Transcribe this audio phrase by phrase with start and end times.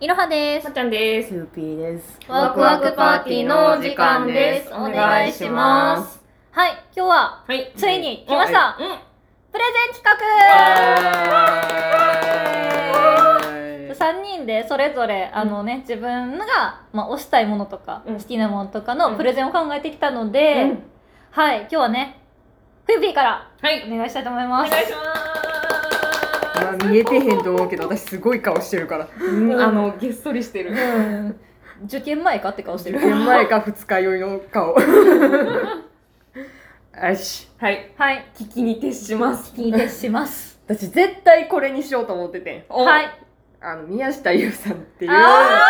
[0.00, 0.64] いろはです。
[0.64, 1.28] まっちゃんです。
[1.28, 2.18] ふゆぴーです。
[2.28, 4.70] ワクワクパーティーのお時間です。
[4.72, 6.20] お願いします。
[6.52, 7.72] はい、今日ははい。
[7.76, 8.86] ついに来ましたうん。
[9.52, 10.20] プレゼン企
[13.88, 13.94] 画。
[13.94, 16.46] 三人でそれぞれあのね、自分が
[16.92, 20.82] まあ推したいものとか、うん好きなものとかうんのプレゼンを考えてきたので、うん
[21.32, 22.20] はい、今日はね、
[22.86, 23.84] ふゆぴーからはい。
[23.92, 24.70] お願いしたいと思います。
[24.70, 24.96] 願いしま
[25.36, 25.39] す。
[26.60, 29.08] まあ見えてへんと思うけど私すごい顔してるから。
[29.20, 30.72] うんあの、げっそりしてる。
[30.72, 31.40] うん
[31.84, 33.00] 受験前かって顔してる。
[33.00, 34.76] 年前か二日酔いの顔。
[34.78, 34.84] よ
[37.16, 37.48] し。
[37.58, 37.90] はい。
[37.96, 39.54] はい、聞きに徹します。
[39.56, 40.60] 聞いてします。
[40.66, 43.10] 私絶対これにしようと思っててはい。
[43.62, 45.10] あの宮下優さんっていう。
[45.10, 45.16] あ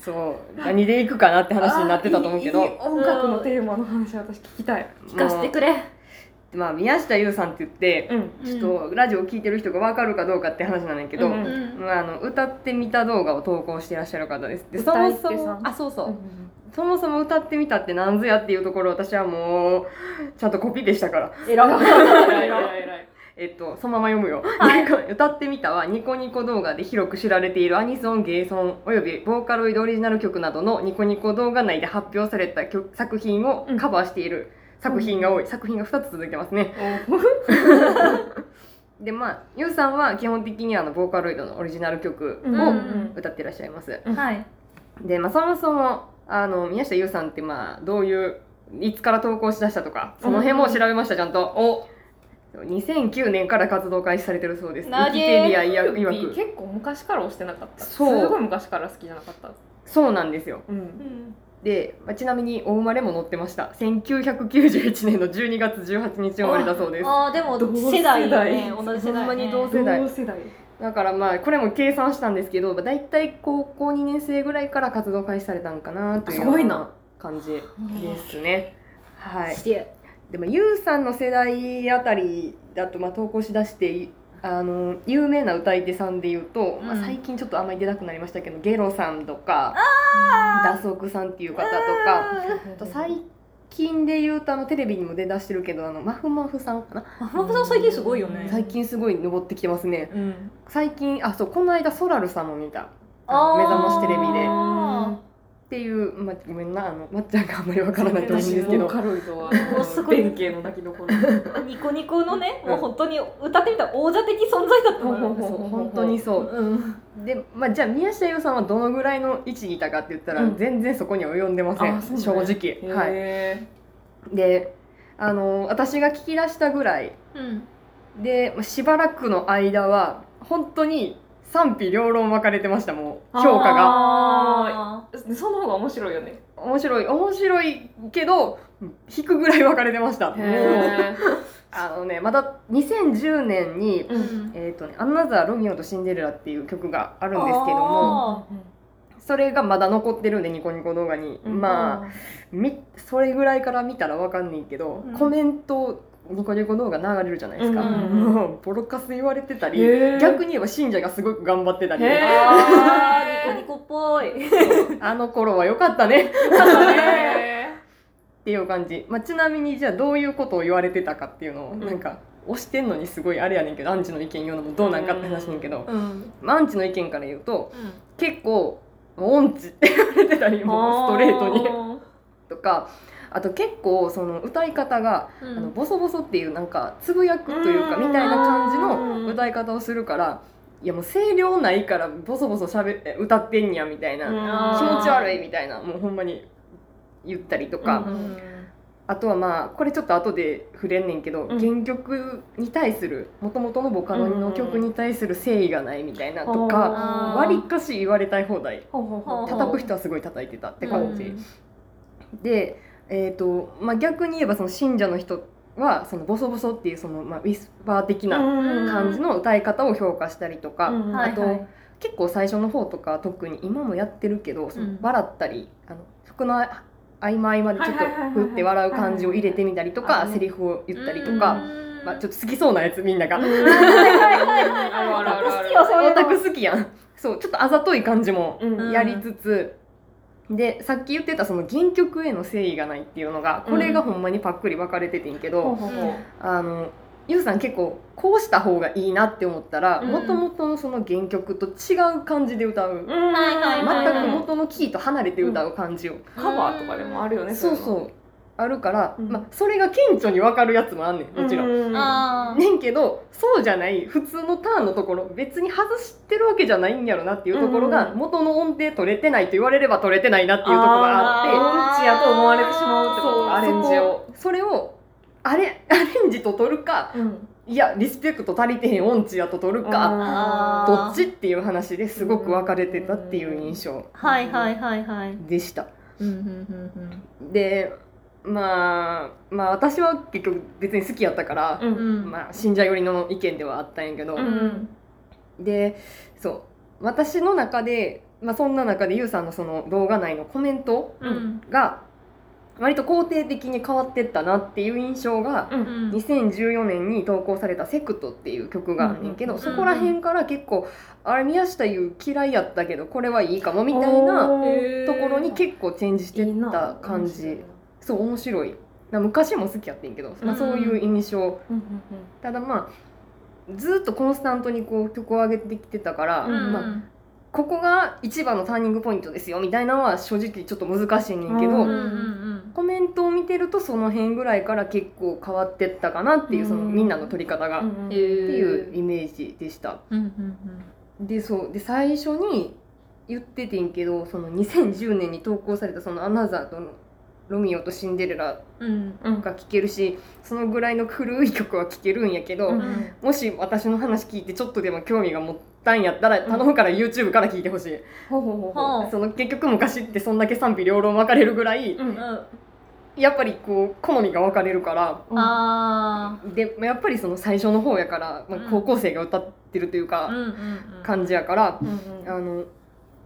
[0.00, 4.86] そう何でいくかなって話になってたと思うけど音楽のテーマの話、私聞きたい。
[5.08, 5.82] 聞かせてくれ。
[6.54, 8.60] まあ宮下優さんって言って、うん。
[8.60, 11.80] ちょっとラジオ聞いてる人が分かるかどうかって話なんだけど、うんうん。
[11.80, 14.66] まあ、あの歌ってみた動画を投稿していらっしゃる方です。
[14.70, 16.16] でそ歌もそもあそうそう、
[16.74, 19.86] そもそも歌ってみたってなんぞやっていうところを私はもう
[20.36, 21.32] ちゃんとコピペしたから。
[21.48, 22.48] えら偉い。
[22.48, 23.08] 偉い。
[23.36, 24.84] えっとそのまま読むよ、はい。
[25.10, 34.52] 歌ってみたはニコニコ動画で広く知られているアニソンゲーソンおよびボーカロイドオリジナル曲などのニコニコ動画内で発表された曲作品をカバーしている
[34.84, 36.74] 作品が多い、作品が2つ続いてますね。
[39.00, 43.12] でまあゆうさんは基本的にあのボーカロイドのオリジナル曲うんをうん。
[43.16, 44.14] 歌ってらっしゃいます、うん。
[44.14, 44.46] はい。
[45.00, 48.36] で、まあ、そもそもあの宮下優さんってまあどういう
[48.80, 51.88] いつから投稿しだしたとかその辺も調べましたちゃんと、お。
[52.54, 54.88] 2009年から活動開始されてるそうです。
[54.88, 56.34] ウィキペディアいわいわく。
[56.34, 57.84] 結構昔から押してなかった。
[57.84, 58.20] そう。
[58.20, 59.50] すごい昔から好きじゃなかった。
[59.86, 60.62] そうなんですよ。
[60.68, 61.34] うん。
[61.64, 68.70] で、まあ、ちなみにお生まれも載ってました1991年の12月18日生まれだそうですああ、でも同世世代ね。
[68.70, 69.18] 同じ世代、ね。
[69.18, 70.36] ほんまに同世代同世代。
[70.80, 77.62] だからまあこれも計算したんですけどだいたい高校2年生ぐらいから活動開始されたんかなというすごいな感じで
[78.28, 78.76] すね
[79.16, 79.56] はい。
[80.30, 84.10] でもゆうさんの世代あたりだとまあ投稿しだして
[84.46, 87.00] あの有名な歌い手さんで言うと、まあ、うん。
[87.02, 89.74] 最近ちょっとあんまり出なくなりましたけどゲロさんとか
[90.62, 91.72] ダソクさんっていう方とか
[92.74, 93.22] あと最
[93.70, 97.04] 近で言うとあのテレビにも出だしてるけどあのマフマフさんかな。
[97.20, 98.46] あ、マフさん最近すごいよね。
[98.50, 100.10] 最近すごい登ってきてますね。
[100.14, 100.50] うん。
[100.68, 102.88] 最近あそうこの間ソラルさんも見た
[103.26, 103.32] 目
[103.64, 104.46] 覚ましテレビで
[105.64, 108.86] っあていう、まあ、ごめんなあのまっちゃんがあんまりわからないと思うんですけど。
[108.86, 109.50] カロイドは。
[109.72, 110.22] もうすごい。
[110.22, 111.06] 弁慶の泣きどこ
[111.66, 112.70] ニコニコのね、うん。
[112.70, 116.50] もう本当に歌ってみたら王者的存在だった本当にそう。
[117.16, 117.24] うん。
[117.24, 120.56] で、まあ、じゃあ宮下優さんはどのぐらいの位置にいたかって言ったら、うん。
[120.56, 122.94] 全然そこには及んでません、正直。
[122.94, 123.10] はい。
[123.12, 123.66] へ
[124.32, 124.74] で
[125.16, 127.12] あの私が聞き出したぐらい。
[127.34, 128.22] うん。
[128.22, 131.18] でまあしばらくの間は本当に
[131.54, 135.06] 賛否両論分かれてましたもう評価が。
[135.36, 136.42] その方が面白いよね。
[136.56, 137.06] 面白い。
[137.06, 138.58] 面白いけど
[139.16, 140.30] 引くぐらい分かれてました。
[140.30, 141.14] もうへ
[141.70, 144.52] あのねまだ2010年にーうん。
[144.54, 148.54] えっ、とね「アンナザー・ロミオとシンデレラ」っていう曲があるんですけどもあ
[149.20, 151.60] それがまだ残ってるんでニコニコ動画に、うん。
[151.60, 152.08] まあ
[152.50, 155.14] みそれぐらいから見たらわかんねんけど、うん。
[155.16, 160.18] コメントニコニコ動画流れるじゃないですか、うんうんもうボロカス言われてたり、へー。
[160.18, 163.52] 逆に言えば信者がすごく頑張ってたり、へー。
[163.52, 164.32] ニコニコっぽい。
[165.00, 166.22] あの頃は良かったね。
[166.22, 167.68] っへ
[168.44, 171.80] ていう感じ、まあ、ちなみにじゃあどういうことを言われてたかっていうのを、うん。
[171.80, 176.32] なんか押してんのにすごいあれやねんけどアンチの意見言うのもどうなんかって話ねんけど、うん。
[176.42, 177.72] まあアンチの意見から言うと
[178.16, 178.80] 結構
[179.16, 181.68] 音痴って言われてたりもうストレートに。
[182.48, 182.88] とか
[183.34, 185.74] あと結構その歌い方がうあのん。
[185.74, 188.06] ボソボソっていうなんかつぶやくというかうん。
[188.06, 190.40] みたいな感じの歌い方をするから
[190.82, 194.26] いやもう声量ないからボソボソしゃべ歌ってんやみたいな
[194.74, 196.46] あ気ー持ち悪いみたいなもうほんまに
[197.24, 198.36] 言ったりとか、うん。
[199.06, 201.58] あとはまあこれちょっと後で触れんねんけど、うん。
[201.58, 206.76] 原曲に対するもともとのボカロの曲に対する誠意がないみたいなとか
[207.36, 208.82] わりかし言われたい放題。
[209.48, 211.24] 叩く人はすごい叩いてたって感じ。
[211.24, 212.42] うん。
[212.42, 215.46] で、えーとまあ、逆に言えばその信者の人
[215.76, 221.12] はそのボソボソっていうその、まあ、ウィスパー的な感じの歌い方を評価したりとか、うん。
[221.12, 221.66] はいあと
[222.00, 226.68] 結構最初の方とか特に今もやってるけどそのうん笑ったり、あの服の合
[227.20, 231.84] 間合間でちょっとはいはいはいはいふって笑う感じを入れてみたりとあかセリフを言ったりとか、うん。
[232.04, 233.38] まあ、ちょっと好きそうなやつみんなが。
[233.38, 233.40] オ
[236.14, 236.86] タク好きやん。
[237.16, 239.74] そうちょっとあざとい感じもうんやりつつ、
[240.50, 246.14] でさっき言ってたその原曲への誠意がないっていうのがこれがほんまにパックリ分かれててんけど、ほうほうほう。
[246.40, 246.90] あの
[247.26, 250.12] ゆうさん結構こうした方がいいなって思ったらうん。
[250.12, 253.08] もともとのその原曲と違う感じで歌う、うん。
[253.08, 258.10] はいはいはい全く元のキーと離れて歌う感じを、カバーとかでもあるよねそうそう
[258.56, 259.28] あるから、うん。
[259.28, 261.68] まあ、それが顕著に分かるやつもあんねんもちろん。
[261.68, 262.58] うん。
[262.58, 268.18] ねんけどそうじゃない普通のターンのところ別に外してるわけじゃないんやろなっていうところが、うん。
[268.18, 273.54] 元の音程取れてないと言われれば取れてないなっていうところがあって音痴やと思われてしまうってこと。
[273.54, 274.94] アレンジをそれを
[275.42, 277.48] あれアレンジと取るかうん。
[277.66, 285.36] いやリスペクト足りてへん音痴やと取るか、どっちっていう話ですごく分かれてたっていう印象はいはいはいはい。
[285.48, 285.86] でした。
[286.20, 287.52] うんうんうんうん。
[287.52, 287.96] で
[288.44, 291.94] まあまあ私は結局別に好きやったから、うん。
[291.94, 294.88] うんまあ信者寄りの意見ではあったんやけど、うん。
[295.58, 295.96] で
[296.36, 296.62] そう
[297.00, 301.62] 私の中で、まあ、そんな中でゆうさんのその動画内のコメントうん。
[301.70, 302.02] が
[302.78, 305.80] 割と肯定的に変わってったなっていう印象が、うん。
[305.80, 309.58] うん2014年に投稿された「セクト」っていう曲があんねんけど、うん。
[309.58, 310.86] そこら辺から結構
[311.24, 317.62] あれ宮下優嫌いやったけどこれはいいかもみたいなところに結構チェンジしてった感じ
[318.04, 318.74] そう面白い。
[319.10, 321.82] な昔も好きやってんけど、まあ、そういう印象、うんうん
[322.42, 322.88] ただまあ
[323.76, 327.02] ずっとコンスタントにこう曲を上げてきてたから、うんまあ、
[327.50, 338.08] ここが一番のターニングポイントですよみたいなのは正直ちょっと難しいねんけど、うんうんうんコメントを見てるとその辺ぐらいから結構変わってったかなっていうそのうんみんなの取り方が、っうんうん。
[338.08, 340.00] ていうイメージでした。
[340.10, 340.32] うん
[341.20, 341.72] うんでそう。
[341.72, 342.76] で最初に
[343.28, 346.88] 言っててんけどその2010年に投稿されたその「アナザー」との
[347.48, 349.18] 「ロミオとシンデレラうん。
[349.22, 353.12] うん」が聴けるしそのぐらいの古い曲は聴けるんやけど、うん。
[353.22, 358.00] もし私の話聞いてちょっとでも興味が持ったんやったら頼むから YouTube から聞いてほしい、
[359.10, 361.96] その結局昔ってそんだけ賛否両論分かれるぐらい
[363.16, 368.70] やっぱりこう好みが分かれるからあでやっぱりその最初の方やから、まあうん。
[368.70, 370.30] 高校生が歌ってるというか、
[371.02, 371.80] 感じやから、
[372.26, 372.64] あの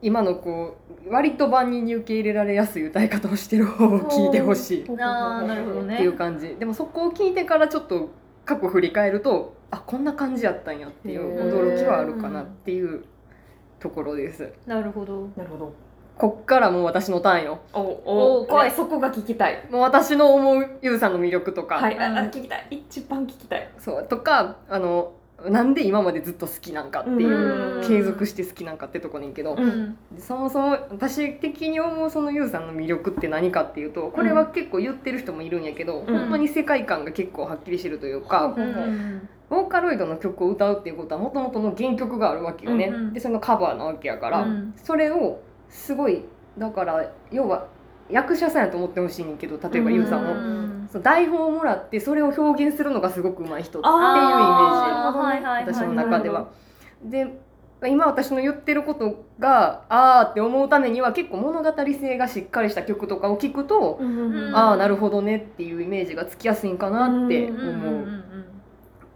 [0.00, 4.90] 今のこう割と万人に受け入れられやすい歌い方をしてる方を聞いてほしい。
[4.92, 5.96] なるほどね。
[5.96, 6.56] ていう感じ。
[6.56, 8.10] でもそこを聞いてからちょっと
[8.44, 13.04] 過去振り返るとあこんな感じやったんやっていう驚きはあるかなっていう
[13.80, 14.52] ところです。
[14.66, 15.28] なるほど。
[15.36, 15.74] なるほど。
[16.16, 17.60] こっからもう私のターンよ。
[17.72, 18.70] おおお怖い。
[18.72, 19.68] そこが聞きたい。
[19.70, 22.66] もう私の思うゆうさんの魅力とか、はいあ聞きたい。
[22.70, 23.70] 一番聞きたい。
[23.78, 25.12] そうとかあの
[25.46, 29.96] なんで今までずっと好きなんかっていう、うん継続して好きなんかってとこねんけど、うん。
[30.19, 36.06] そもそも私的に思うそのゆうさんの魅力って何かっていうとこれは結構言ってる人もいるんやけど、ん。
[36.06, 38.62] ほんまに世界観が結構はっきりしてるというか、うん。
[38.62, 39.29] うん。
[39.49, 42.94] ボーカロイドの曲を歌うっていうことはもともとの原曲があるわけよね、うん。
[42.94, 43.12] うん。
[43.14, 44.75] でそのカバーなわけやから、うん。
[44.76, 45.40] それを
[45.70, 46.25] すごい
[46.58, 47.69] だから要は
[48.11, 56.49] 役者さんやと思ってほしいねんけど例えばゆうさんを、うんその台本をもらってそれを表現するのがすごく上手い人っていうイメージ私の中では。
[57.02, 57.40] で
[57.87, 67.62] 今私の言ってることがあーって思うためには結構物語性がしっかりした曲とかを聞くと、うんああなるほどねっていうイメージがつきやすいんかなって思う。
[67.62, 68.29] うんうんうん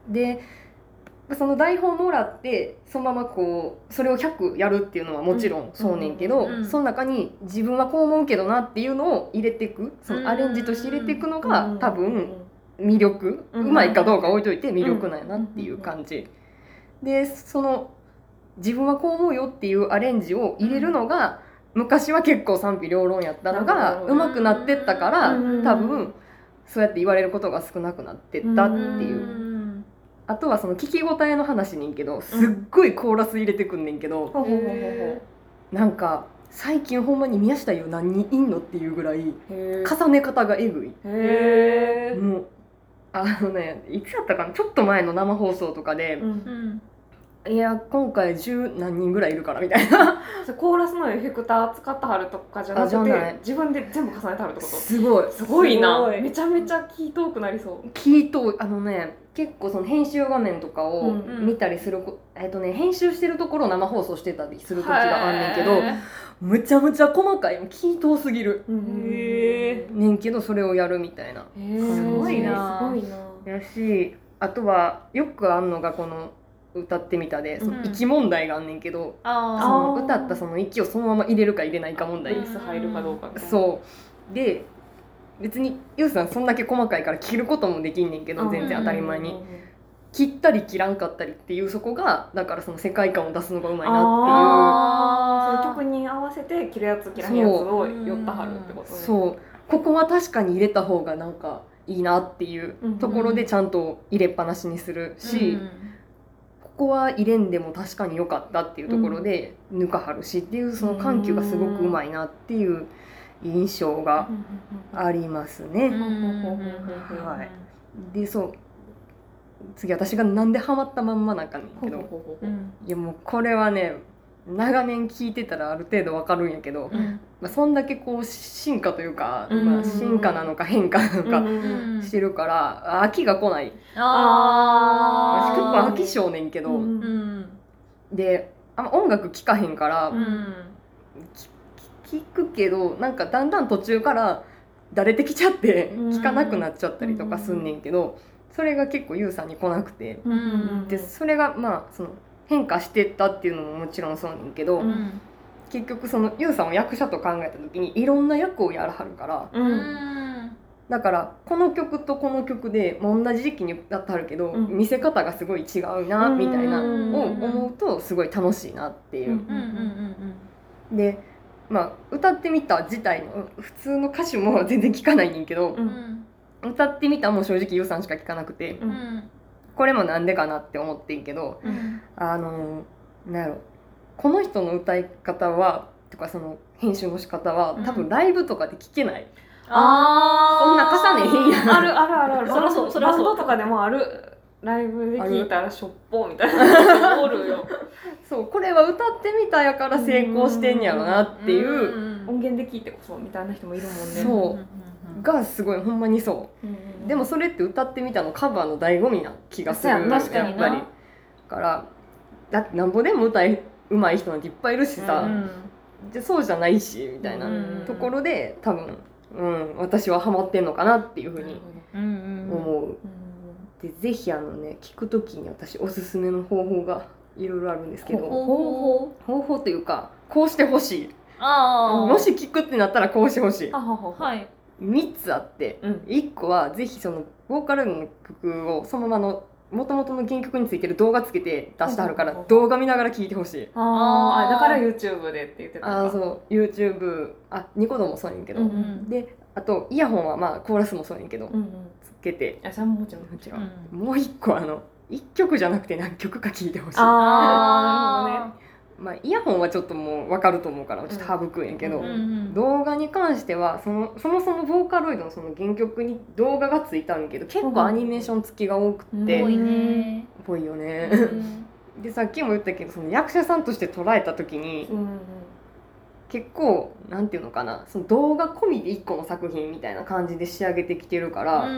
[0.08, 0.40] で
[1.34, 6.52] その台本もらってそのままこうそれを100やるっていうのはもちろんそうねんけど、うん。
[6.52, 6.66] うん。
[6.66, 12.34] その中に自分はこう思うけどなっていうのを入れていくそのアレンジとして入れていくのが多分
[12.78, 16.28] 魅力ううんまいかどうか置いといて魅力なんやなっていう感じ。
[17.02, 17.90] でその
[18.58, 21.40] 自分はこう思うよっていうアレンジを入れるのが
[21.74, 25.64] 昔は結構賛否両論やったのが上手くなってったからうん。
[25.64, 26.14] 多分
[26.66, 29.36] そうやって言われることが少なくなってったっていう。
[29.36, 29.41] うん
[30.26, 35.22] あとはその聞き応えの話ねんけどすっごいコーラス入れてくんねんけどほうほうほうほ
[35.72, 40.88] なんか最近ほんまに宮下優何人いんのっていうぐらい重ね方がえぐい。
[42.18, 42.46] もう
[43.12, 44.52] あのねいつやったかな？
[44.52, 46.28] ちょっと前の生放送とかでうん。
[46.28, 46.82] うん
[47.48, 50.22] いや今回十何人ぐらいいるからみたいな。
[50.56, 54.66] コーラスのエフェクター使ってはるとかじゃなくて自分で全部重ねてはるってこと。
[54.76, 55.32] すごい。
[55.32, 56.06] すごいな。
[56.08, 57.88] めちゃめちゃ聞い遠くなりそう。
[57.88, 65.94] 聞いとあのね結構その編集画面とかをうん見たりするこ、えっとね編集してるところを生放送してたりする時があんねんけどへ
[66.40, 68.64] むちゃむちゃ細かい聞い遠すぎる。
[68.68, 71.44] へへねんけどそれをやるみたいな。
[71.58, 72.78] えすごいな。
[72.78, 73.52] すごいな。
[73.52, 76.30] やしあとはよくあんのがこの
[76.74, 83.80] 歌ってみたで、そのうん息問題があんねんけど、そあの歌ったその息をそのまま入れるか入れないか問題、ベース入るかどうかそ
[84.30, 84.34] う。
[84.34, 84.64] で
[85.40, 89.42] 別にゆうさんそんだけ細かいから切ることもできんねんけど全然当たり前に、
[90.12, 95.56] 切ったり切らんかったりっていうそこがだからその世界観を出すのがうまいなあー。
[95.56, 98.84] そあの曲に合わせて切るやつ切らへんやつを寄ったはるってことね。
[98.84, 99.38] っていうそう。
[99.68, 105.62] ここは確かに入れた方がなんかいいなっていうところでちゃんと入れっぱなしにするし、こ
[106.76, 112.86] こは入れんでも確かに良かったっていうところで抜かはるしっていうその緩急がすごくうまいなっていう
[113.42, 114.28] 印象が
[114.94, 115.90] ありますね。
[115.90, 117.42] は
[118.14, 118.18] い。
[118.18, 118.52] でそう。
[119.76, 121.98] 次私がなんでハマったまんまなんかねんけど。
[122.86, 123.96] いやもうこれはね
[124.46, 126.90] 長年聞いてたらある程度わかるんやけど、
[127.40, 129.64] まあ、そんだけこう進化というか、うん。
[129.64, 132.02] まあ、進化なのか変化なのかうん。
[132.02, 133.72] してるから、飽きが来ない。
[133.96, 137.02] あ私結構飽きし性ねんけど、うん。
[137.02, 137.48] うん
[138.12, 140.54] であんま音楽聴かへんから、うん。
[142.04, 144.44] 聞くけどなんかだんだん途中から
[144.92, 146.10] だれてきちゃってうん。
[146.10, 148.18] 聞かなくなっちゃったりとかすんねんけど、
[148.50, 150.88] それが結構ユウさんに来なくて、ん。
[150.88, 152.10] でそれがまあその
[152.52, 155.20] 変化してったっていうのももちろんそうねんけど、うん。
[155.70, 159.48] 結局そのユウさんを役者と考えた時にいろんな役をやらはるから。
[159.52, 159.68] ううん。
[159.68, 160.56] ん
[160.90, 164.68] だからこの曲とこの曲で、まあ、同じ時期に歌ってはるけど、うん。
[164.68, 169.40] 見せ方がすごい違うなみたいなを思うとすごい楽しいなっていう。
[170.92, 171.18] で
[171.70, 175.74] まあ歌ってみた自体の普通の歌手も全然聞かないねんけど、
[176.62, 178.78] 歌ってみたも正直ユウさんしか聞かなくて
[179.74, 182.02] これもなんでかなって思ってんけどうん。
[182.16, 182.82] あの
[183.26, 183.58] なんやろ。
[184.16, 189.26] この人の歌い方はとかその編集の仕方は多分ライブとかで聞けない、
[189.68, 190.66] あー。
[190.66, 191.76] そんな重ねへんやん。
[191.76, 192.48] あるあるあるある。
[192.52, 193.24] そらそうそらそう。
[193.24, 197.28] バンドとかでもあるライブで聞いたらしょっぽみたいな。
[197.28, 197.46] る。
[197.48, 197.66] よ。
[198.28, 202.12] そうこれは歌ってみたやから成功してんやろなっていう。
[202.28, 204.02] 音源で聞いてこそみたいな人もいるもんね。
[204.22, 206.66] そうがすごいほんまにそう。
[206.66, 210.08] うんでもそれって歌ってみたのカバーの醍醐味な気がする。
[210.08, 210.76] 確かやっぱり。
[210.78, 210.82] だ
[211.48, 211.84] から
[212.50, 215.28] だってなんぼでも歌いうまい人なんていっぱいいるしさ、
[216.12, 218.96] でそうじゃないしみたいなうんところで多分、
[219.36, 221.60] うん、私はハマってんのかなっていうふうに
[221.94, 222.96] うんうん思う、うん
[223.82, 227.04] でぜひあのね聞く時に私おすすめの方法が
[227.36, 228.28] いろいろあるんですけど。
[228.28, 229.12] 方法？
[229.26, 231.14] 方法というかこうしてほしい。
[231.40, 233.72] ああもし聞くってなったらこうしてほしい。
[233.72, 234.46] ははははい
[234.82, 235.92] 3つあってうん。
[236.06, 243.68] 1個はぜひそのボーカルの曲をそのままの元々の原曲についてる動画つけて出してあるから動画見ながら聴いてほしい。
[243.74, 246.52] あーあだから YouTube でって言ってたあそう。
[246.52, 251.68] YouTube あニコ動もそうやねんけど、うんうんであとイヤホンはまあコーラスもそうやねんけど、うんうん。
[252.02, 252.58] つけて。
[252.64, 253.24] あそれももちろん。
[253.30, 253.98] もちろん、うん。
[253.98, 256.98] もう1個あの1曲じゃなくて何曲か聴いてほしい。
[256.98, 258.71] ああなるほどね
[259.02, 262.54] まあ、イヤホンはちょっともう分かると思うからちょっと省くんやけど、ううんうん。
[262.54, 270.26] 動画に関してはそのそもそもボーカロイドのその原曲に動画がついたんやけど結構アニメーション付きが多くうんて、多いね。
[270.46, 271.66] ぽいよね、うん。
[272.02, 275.06] でさっきも言ったけどその役者さんとして捉えた時にうんうん
[276.28, 281.68] 結構なんていうのかなその動画込みで1個の作品みたいな感じで仕上げてきてるから、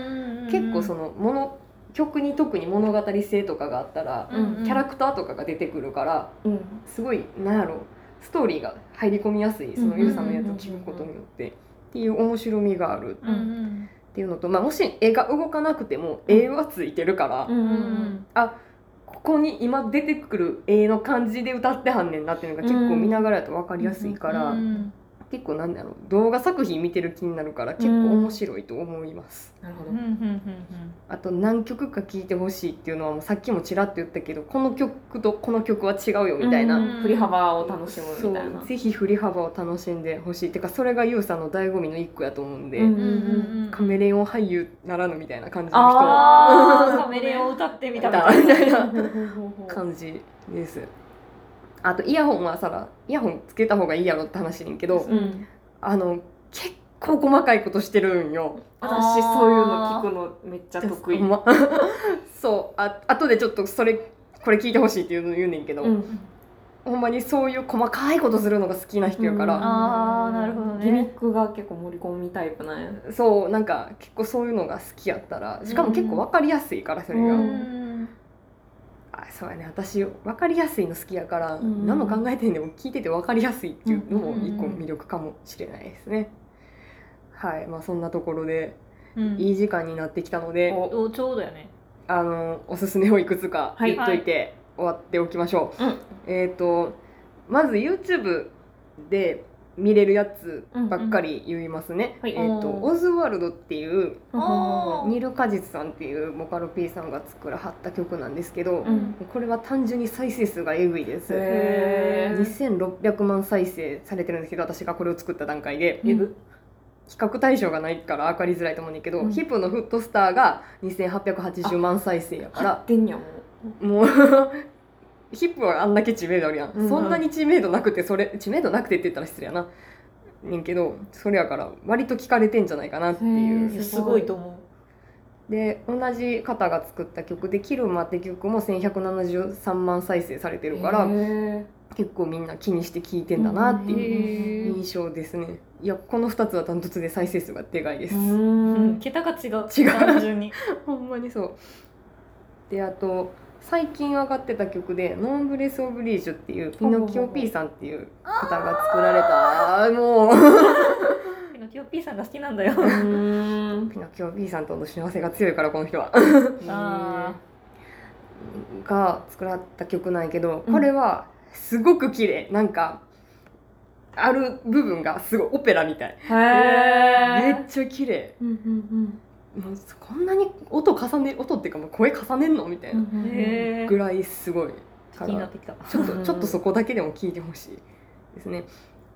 [0.48, 1.58] 結構そののもの
[1.94, 6.60] 曲に特に物語性とかがあったら、うんキャラクターとかが出てくるからうん。
[6.84, 7.86] すごいなんやろ
[8.20, 10.26] ストーリーが入り込みやすいそのうんユウさん。
[10.26, 11.52] のやつを聞くことによってっ
[11.92, 13.16] ていう面白みがある。
[13.22, 13.88] うんうん。
[14.10, 18.26] っていうのと、まあ、もし絵が動かなくても絵はついてるから、うんうんうん。
[19.06, 24.92] ここに今出てくる絵の感じで歌ってはんねんなっていうのが結構見ながらやと分かりやすいから、うん
[25.34, 29.52] 結構なんだろう動画作品見てる気になるから結構面白いと思います。
[29.60, 29.90] なるほど。
[29.90, 30.40] うんうん
[31.08, 37.02] あと何曲か聴いてほしいっていうのはもうさっきもちらっと言ったけどこの曲とこの曲は違うよみたいな、うん。
[37.02, 38.62] 振り幅を楽しむそみたいな。
[38.62, 38.66] う。
[38.66, 40.48] ぜひ振り幅を楽しんでほしい。
[40.50, 43.70] ってかそれがユウさんの醍醐味の一個やと思うんで、うんうんうんうん。
[43.72, 45.98] カメレオン俳優ならぬみたいな感じの人。
[45.98, 48.92] カメレオン歌ってみたみみたいな
[49.66, 51.03] 感じです。
[51.84, 55.46] あとイヤホンはさらイヤホンつけた方がいいやろって話ねんけど、うん。
[55.82, 56.18] あの
[56.50, 58.58] 結構細かいことしてるんよ。
[58.80, 61.18] 私そういうの聞くのめっちゃ得意。
[61.18, 61.44] ま
[62.40, 62.80] そう。
[62.80, 63.94] あ後でちょっとそれ
[64.42, 66.18] これ聞いてほしいっていうの言うねんけど、うん。
[66.86, 70.84] ほんまにそういう細かいことするのが好きな人やから、あーなるほどね。
[70.86, 72.90] ギミックが結構盛り込みタイプなんや。
[73.10, 73.48] そう。
[73.50, 78.08] なんか結構そういうのが好きやったらしかも結構分かりやすいからそれが、ううん
[79.22, 79.64] あそうやね。
[79.66, 81.86] 私分かりやすいの好きやから、うん。
[81.86, 86.30] 何も考えてんでも聞いてて分かりやすいっていうのも一個魅力かもしれないですね、
[87.32, 87.66] はい。
[87.66, 88.76] まあそんなところで
[89.16, 89.40] うん。
[89.40, 91.68] いい時間になってきたので、おおちょうどやね。
[92.06, 93.94] あのおすすめをいくつかはい。
[93.94, 95.98] 言っといて終わっておきましょう、うん。
[96.26, 96.94] えっ、と
[97.48, 98.48] まず YouTube
[99.10, 99.44] で
[99.76, 104.16] 見れるやつばっかり言いますね、うんうんえっ、とオズワルドっていう
[105.06, 109.14] ニルカジツさんっていうボカロ P さんが作らはった曲なんですけど、うん。
[109.32, 111.32] これは単純に再生数がえぐいです。
[111.32, 112.98] へー。
[113.00, 116.00] 2600万再生されてるんですけど私がこれを作った段階で。
[116.04, 116.36] えぐ。
[117.06, 119.32] 比較対象がないから分かりづらいと思うねんだけど、うん。
[119.32, 122.84] ヒップのフットスターが2880万再生やから。
[123.80, 124.06] もう
[125.34, 129.68] ヒップはあんだけ知名度あるやん、うんそんなに知名度なくてそれ知名度なくてって言ったら失礼やな。
[130.42, 133.82] ねんけどそれやから割と聞かれてんじゃないかなっていう。
[133.82, 134.58] すごいと思
[135.48, 145.60] で同じ方が作った曲で「キルマ」って曲も1173万再生されてるからへ結構みんな気にして聴いてんだなってういう印象ですね。
[145.82, 148.14] いやこの2つはダントツで再生数がでかいです、
[149.00, 149.68] 桁が違う。
[149.76, 149.90] 違う。
[149.90, 150.50] 単純に。
[150.86, 151.50] ほんまにそう。
[152.70, 153.32] であと
[153.64, 160.30] 最近上がってた曲で「ノンブレス・オブ・リージュ」っていうピノキオ P さんっていう方が作られたもう。
[161.54, 162.74] ピノキオ P さんが好きなんだよ。
[162.76, 163.90] うん。
[163.90, 166.10] ピノキオ P さんとの幸せが強いからこの人は。
[166.68, 167.32] あ
[168.84, 170.74] が作られた曲なんやけどうん。
[170.74, 172.48] これはすごく綺麗。
[172.50, 173.00] なんか
[174.14, 176.16] ある部分がすごいオペラみたい。
[176.20, 178.36] へめえっちゃ綺麗。
[178.42, 179.18] うんうん
[179.56, 182.66] もうこんなに音重ね音っていうかもう声重ねんの？
[182.66, 183.02] みたいな。
[183.88, 184.68] ぐらいすごい
[185.16, 185.48] から
[185.88, 187.78] ちょっと ちょっとそこだけでも聴いてほしい
[188.34, 188.64] ですね。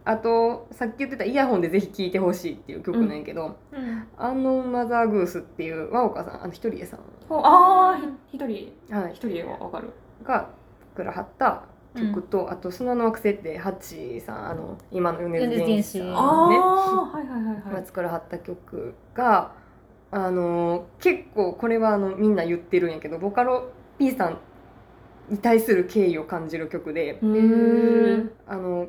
[0.04, 8.00] あとさっき言ってたイヤホンでぜひ聴いてほしいっていう曲なんやけどうん「アンノンマザーグース」っていう和岡さんあの一人さん、ああ
[8.32, 8.72] 一人。
[8.90, 9.90] はい、一人はわかる。
[10.24, 10.48] が
[10.90, 11.62] 作らはった
[11.94, 17.74] 曲と、あと「砂の惑星」ってハッチーさんあの今の米津玄師さんはいはいはいはい。
[17.74, 19.52] が作らはった曲が
[20.10, 24.38] あの結構これはあのみんな言ってるんやけどボカロ P さん
[25.28, 28.88] に対する敬意を感じる曲で、うんあの、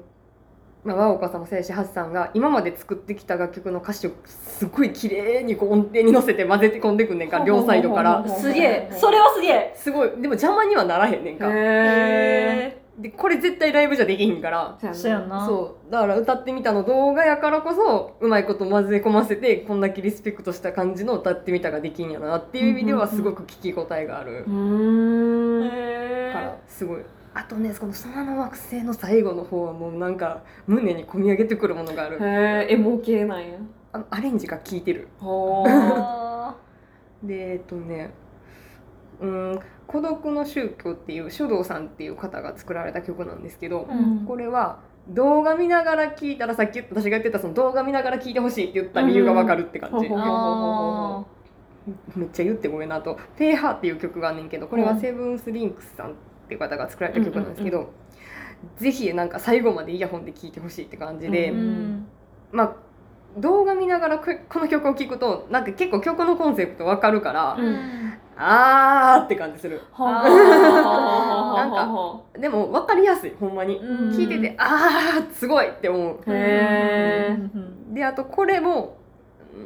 [0.85, 8.25] まあ、和岡さんもそうやしハッさんが今まで作ってきた楽曲の歌詞をすごい綺麗にこう音程に乗せて混ぜて込んでくんねんか両サイドから。
[8.27, 8.91] すげえ。
[8.97, 9.73] それはすげえ。
[9.75, 10.09] すごい。
[10.11, 11.47] でも邪魔にはならへんねんか。
[11.49, 14.77] へでこれ絶対ライブじゃできひんから。
[14.84, 15.46] えそうやな。
[15.46, 15.91] そう。
[15.91, 24.44] だから歌ってみたの動画やからこそうまいこと混ぜ込ませてこんだけリスペクトした感じの歌ってみたができんやなっていう意味ではすごく聞き応えがある。
[24.46, 25.65] うん。
[25.65, 27.01] へからすごい。
[27.34, 32.18] あとねこの「砂の惑星」の最後の方はもうなんか胸に込み上げてくるものがある。
[32.20, 33.57] へえエモ系なんや。
[33.94, 35.07] あのアレンジが効いてる。
[37.24, 38.12] でえっとね
[39.22, 44.25] うん「孤独の宗教」っていう書道さんっていう方が作られた曲なんですけど、うん。
[44.27, 44.77] これは
[45.09, 50.07] 動画見ながら聞いたらさっき私が言ってたその動画見ながら聞いてほしいって言った理由がわかるって感じ、
[52.15, 56.13] めっちゃ言ってごめんなあと「ペーハー」っていう曲があんねんけどこれはうんセブンスリンクスさんっ
[56.47, 57.89] ていう方が作られた曲なんですけど、
[58.77, 62.05] ぜひなんか最後までイヤホンで聴いてほしいって感じで、ーうん。
[62.51, 62.75] まあ
[63.37, 69.81] 動画見ながらここの曲を聴くとなんか結構曲のコンセプトわかるから、うんあーって感じする。
[69.93, 73.33] あなんかでも分かりやすい。
[73.37, 73.77] ほんまに。
[73.77, 74.09] うん。
[74.11, 76.19] 聞いててあーすごいって思う。
[76.27, 77.93] へうん。
[77.93, 78.97] であとこれも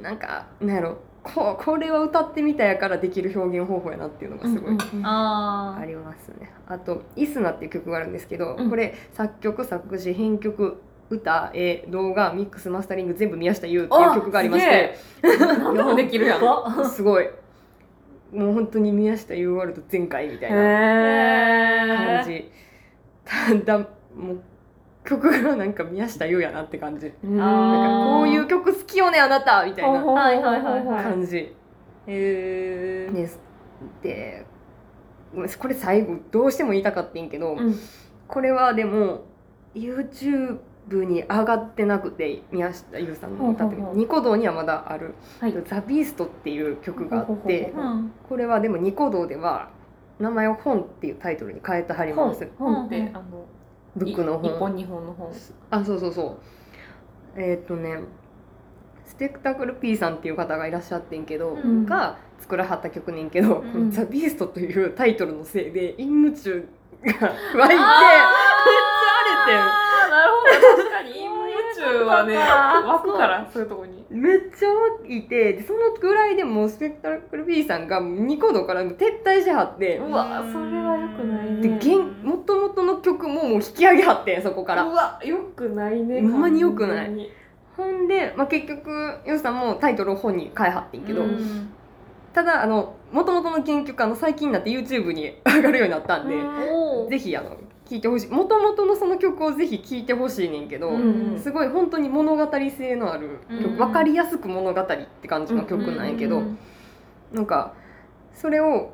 [0.01, 0.97] なんかなんやろ。
[1.21, 6.51] ここれは歌ってみたやからできる表現方法やなっていうのがすごいあありますね。
[6.67, 8.69] あと「イスナ」っていう曲があるんですけど、うん。
[8.69, 14.95] これ作曲作詞編曲歌絵動画ミックスマスタリング全部宮下優っていう曲がありまして。
[15.21, 16.41] 何 でもできるやん。
[16.43, 17.29] あすごい
[18.34, 22.52] もう本当に宮下優ワールド全開みたいなへ感じ。
[23.24, 23.78] ただ
[24.15, 24.41] もう
[25.06, 27.13] 曲がなんか宮下優やなって感じ。
[27.24, 27.38] うん。
[27.38, 27.48] なん
[27.84, 31.56] かこういう曲好きよねあなたみたいなはいはいはいはい感じ
[32.08, 33.39] へーです
[34.02, 34.46] で
[35.60, 37.80] これ最後どうしても言いたかったんけど、うん。
[38.28, 39.26] これはでも
[39.76, 40.60] YouTube
[40.91, 45.15] に上がってなくて宮下優さんの歌ってニコ動にはまだある。
[45.39, 47.74] はい「ザ・ビーストっていう曲があって
[48.28, 49.69] これはでもニコ動では
[50.19, 52.48] 名前を「本」っていうタイトルに変えてはります。
[52.58, 53.24] 本ってうんあの
[53.96, 55.32] ブックの一本本二本の本。
[55.69, 56.38] あそうそうそう。
[57.36, 58.00] えーっとね
[59.06, 61.86] スペクタクル P さんっていう方がいらっしゃってんけど、うん。
[61.86, 63.72] が作らはった曲ねんけど「うん。
[63.72, 66.67] このザ・ビーストというタイトルのせいで陰夢中
[67.04, 68.54] が湧いてあー。
[69.46, 69.83] なるほど確かに陰
[72.04, 74.04] はね湧くからそういうとこに。
[74.10, 81.62] めっちゃ湧いてでそのぐらいでもうスペクタクル B さんがニコ動から撤退しはってうわそれはよくないね。
[81.62, 84.84] で現もともとの曲ももう引き上げはってんそこから。
[84.84, 87.30] うわよくないねほんまによくない。
[87.76, 88.92] ほんで、まあ、結局
[89.26, 91.74] ヨウさんもタイトルを本に変えはってんけど、うん。
[92.34, 96.36] ただあのもともとの原曲あの最近になって YouTube に上がるようになったんで、
[97.10, 97.58] ぜひあの
[97.93, 98.27] 聴いてほしい。
[98.29, 100.97] もともとのその曲をぜひ聴いてほしいねんけど、う
[101.36, 104.86] んすごい本当に物語性のある曲、うん分かりやすく物語っ
[105.21, 106.58] て感じの曲なんやけど、うん
[107.32, 107.73] なんか
[108.34, 108.93] それを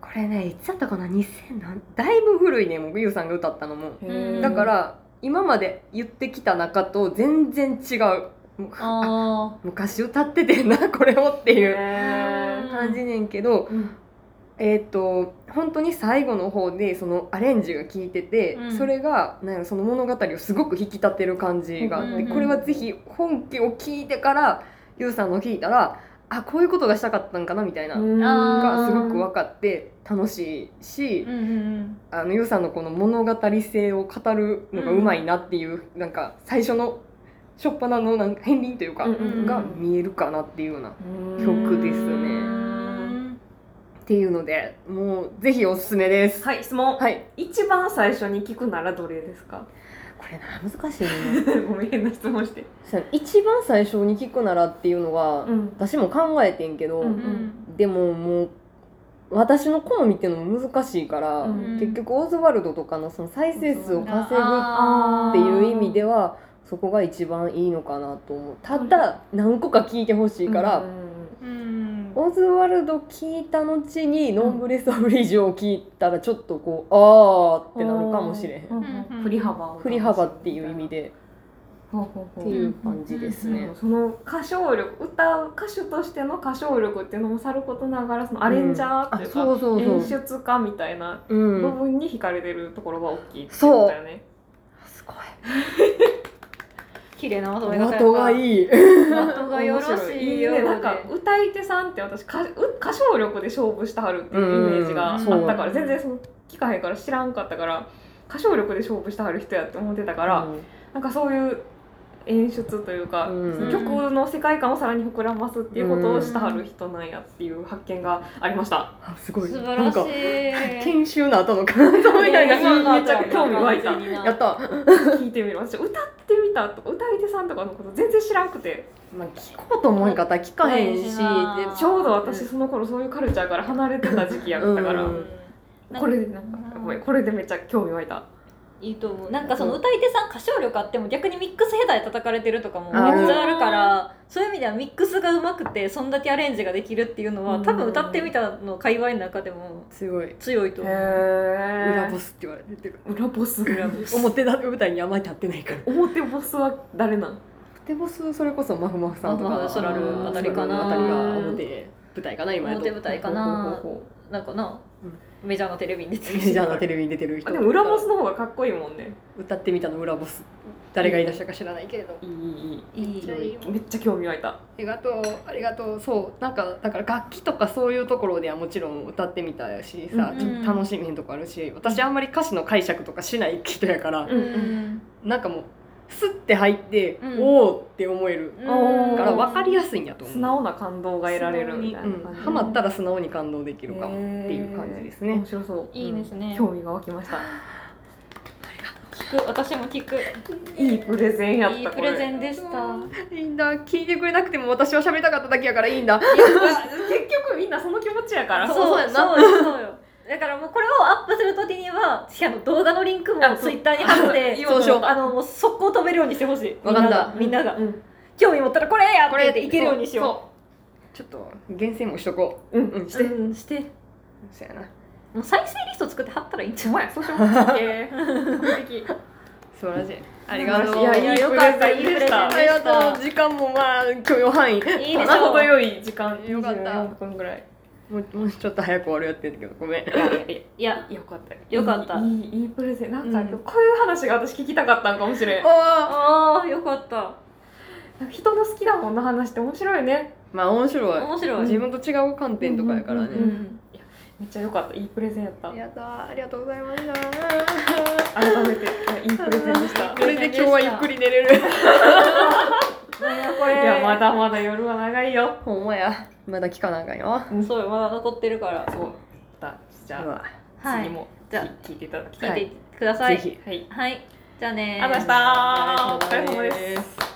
[0.00, 3.92] これねいつだったかな？2000何だいぶ古いねもうゆうさんが歌ったのも。
[4.40, 8.28] だから今まで言ってきた中と全然違う。
[9.62, 11.76] 昔歌っててんなこれをっていう
[12.70, 13.90] 感じねんけど、うん
[14.58, 18.76] えーっと本当に最後の方でそのアレンジが効いてて、うん。
[18.76, 24.62] それがなんやろその物語をすごく引き立てる感じがあって、うんうんうんこれはぜひ本家を聞いてから
[24.98, 28.18] ゆうさんの聞いたらあこういうことがしたかったんかなみたいな、うん。
[28.18, 36.98] がすごく分かって楽しいし、うんうんあのゆうさんのこの物語性を語るのがうまいなっていう、なんか最初の
[37.56, 39.46] 初っ端のなんか片鱗というか、うんうんうん。
[39.46, 40.92] が見えるかなっていうような
[41.38, 42.14] 曲ですね。
[42.42, 42.47] うん
[44.08, 46.42] ていうのでもうぜひおすすめです。
[46.42, 49.66] はい質問、はい、一番最初に聞くならどれですか？
[50.16, 51.62] これな難しいね。
[51.68, 52.64] ごめん変な質問して。
[53.12, 55.72] 一番最初に聞くならっていうのが、ん。
[55.78, 57.76] 私も考えてんけど、うんうん。
[57.76, 58.48] でももう
[59.30, 61.78] 私の好みっていうのも難しいから、うん。
[61.78, 68.56] 結局オズワルドとかのその再生数を稼ぐっていう意味ではそこが一番いいのかなと思う。
[68.62, 71.08] ただ何個か聞いてほしいから、うん
[72.20, 81.12] オズワルド聞いた後にノンブレス・オブ・リージョンを聞いたらちょっとこうあーってなるかもしれへんうんうん振り幅を振り幅っていう意味で
[81.96, 83.70] っていう感じですね。
[83.74, 94.24] その歌唱力歌う歌手としての歌唱力っていうのもさることながらそのアレンジャーっていうか、うんあそうそうそう演出家みたいなう部ん、分に惹かれてるところが大きいってことだよね。
[94.86, 95.16] すごい
[97.18, 98.68] 綺麗なまとめ方的がいい。
[98.68, 98.78] 的
[99.50, 102.46] がよろしいよねなんか歌い手さんって私歌う
[102.80, 105.70] 歌唱力で勝負してはるっていうイメージがあったうんから。
[105.70, 107.86] 全然その聞かへんから知らんかったから
[108.28, 110.46] 歌唱力で勝負してはる人やって思ってたから、
[110.92, 111.58] なんかそういう
[112.26, 113.70] 演出というか、うん。
[113.70, 118.92] 曲の世界観をさらに膨らますっていうことをしてはる人なんやっていう発見がありました。
[119.02, 119.48] あすごい。
[119.48, 120.12] 素晴なんからしい
[120.84, 123.92] 研修の後の感想みたいなねめっちゃ興味湧いた。
[123.92, 124.44] やった、
[125.18, 125.88] 聞いてみる私歌っ
[126.26, 128.88] てみたとか歌い手さんとかのこと全然知らんくて。
[129.16, 131.22] まあ、聞こうと思うんかったら聞かへんし、で
[131.78, 135.24] ちょうど私その頃そういうカルチャーから離れてた時期やったから、うん。
[135.98, 138.24] これでなんかごめんこれでめっちゃ興味湧いた。
[138.80, 139.30] いいと思う。
[139.30, 150.36] なんかその歌い手さん歌唱力あっても逆にミックス下手で叩かれてるとかもめっあるちゃあるからそういう意味ではミックスがうまくてそんだけアレンジができるっていうのは多分歌ってみたの界隈の中でもすごい。
[150.38, 150.94] 強いと思う。
[150.94, 150.96] へ
[151.92, 153.00] 裏ボスって言われてる。
[153.06, 153.62] 裏ボス。
[153.62, 154.14] 裏ボス。
[154.14, 155.80] 表だ舞台にあまり立ってないから。
[155.86, 157.40] 表ボスは誰なん？
[157.78, 159.64] 表ボスそれこそマフマフさんとか。
[159.64, 162.82] あたりかなあたりが表舞台かな今やと。
[162.82, 163.44] 表舞台かな。
[163.44, 167.52] ほうほうほうほなんかな、うんメジャーなテレビに出てるメジャーなテレビに出てる人。
[167.52, 169.12] でも裏ボスの方がかっこいいもんね。
[169.38, 170.42] 歌ってみたの裏ボス。
[170.94, 172.18] 誰がいらっしゃるか知らないけれど。
[172.22, 172.30] いい
[172.94, 173.70] いいいい。
[173.70, 174.48] めっちゃ興味湧いた。
[174.48, 175.22] ありがとう。
[175.46, 176.00] ありがとう。
[176.00, 176.42] そう。
[176.42, 185.64] なんかだから楽器とかそういうところではもちろん歌ってみたしさ、うんうん、楽しみへんとこあるし私あんまり歌詞の解釈とかしない人やから、うんうん、なんかもう
[186.08, 187.42] スッて入って、うん。
[187.42, 188.52] おおって思える。
[189.16, 190.34] から分かりやすいんやと思う。
[190.34, 195.34] 素直な感動が得られるみたいなうん、感じ、ハマったら素直に感動できるかもっていう感じですね。
[195.34, 195.46] 面。
[195.46, 195.88] 白そう。
[195.92, 196.54] いいですね。
[196.56, 197.38] 興味が湧きました。
[199.12, 199.46] 聞く。
[199.46, 200.16] 私も聞く。
[200.76, 203.34] いいプレゼンやったいいプレゼンでした。
[203.34, 203.72] いいんだ。
[203.74, 206.18] 聞いてくれなくても私は喋りたかっただけやからいいんだ。
[206.24, 206.30] 結
[207.48, 208.66] 局みんなその気持ちやから。
[208.66, 209.12] そうそうやな。
[209.12, 209.97] そうよ
[210.28, 216.76] だからもうこれをアップするときにはあの動画のリンクもあツイッターに貼って言おうしようあのもう速攻飛べるようにしてほしい。
[216.84, 217.34] わかった。
[217.38, 217.74] みんなが。
[217.74, 217.92] みんなが。
[217.92, 218.02] うん。
[218.36, 220.48] 興味持ったらこれやって言っていけるようにしよ
[221.14, 222.78] ちょっと厳選もしとこう。
[222.78, 222.88] ん。
[222.88, 222.90] う。
[222.98, 223.24] うんうして。
[223.24, 223.82] うんして。
[224.52, 224.80] そやな。
[225.34, 227.38] もう再生リスト作って貼ったらいいんじゃおない前そうしよう。
[227.38, 227.44] 素
[229.86, 230.16] 晴らしい。
[230.46, 231.00] ありがとう。
[231.00, 233.22] いやいいよかったいいプレゼンありがとう。
[233.22, 234.76] 時間もまあ許容範囲。
[234.76, 235.26] いいでしょう。
[235.52, 236.38] 程よい時間。
[236.46, 236.80] よかった。
[236.80, 237.64] 24分ぐらい
[238.10, 240.04] もうもうちょっと早く終わるやってんだけどごめん。
[240.78, 241.54] いやよかった。
[241.74, 242.18] よかった。
[242.18, 243.12] いいいいいいプレゼン。
[243.12, 243.48] なんか、うん。
[243.48, 245.66] こういう話が私聞きたかったんかもしれん。
[245.66, 247.34] あああよかった。
[248.30, 250.34] 人の好きなもんの話って面白いね。
[250.52, 251.20] まあ面白い。
[251.20, 251.60] 面白い。
[251.62, 253.28] 自分と違う観点とかやからね。
[253.28, 253.80] うんうん
[254.38, 254.94] めっちゃ良かった。
[254.94, 255.70] いいプレゼンやった。
[255.70, 257.12] ありがとうありがとうございました。
[258.40, 260.10] 改めていいプレゼンでした。
[260.10, 261.60] これで今日はゆっくり寝れる。
[263.20, 265.56] いやまだまだ夜は長いよ。
[265.64, 266.28] ほんまや。
[266.46, 267.42] まだ聞かなあかんよ。
[267.66, 267.88] そうよ。
[267.88, 268.86] まだ残ってるから。
[268.90, 269.12] そうま
[269.60, 269.76] た
[270.06, 270.42] じゃ
[270.82, 271.26] あ、次も。
[271.50, 271.64] じゃあ。
[271.82, 272.60] 聞いていただきたい。
[272.60, 273.36] 聞いてください。
[273.36, 273.60] ぜひ。
[273.64, 273.86] はい。
[273.88, 274.24] はい。
[274.60, 275.50] じゃあねありがとうございま
[275.90, 276.14] した。
[276.14, 277.18] お疲れ様です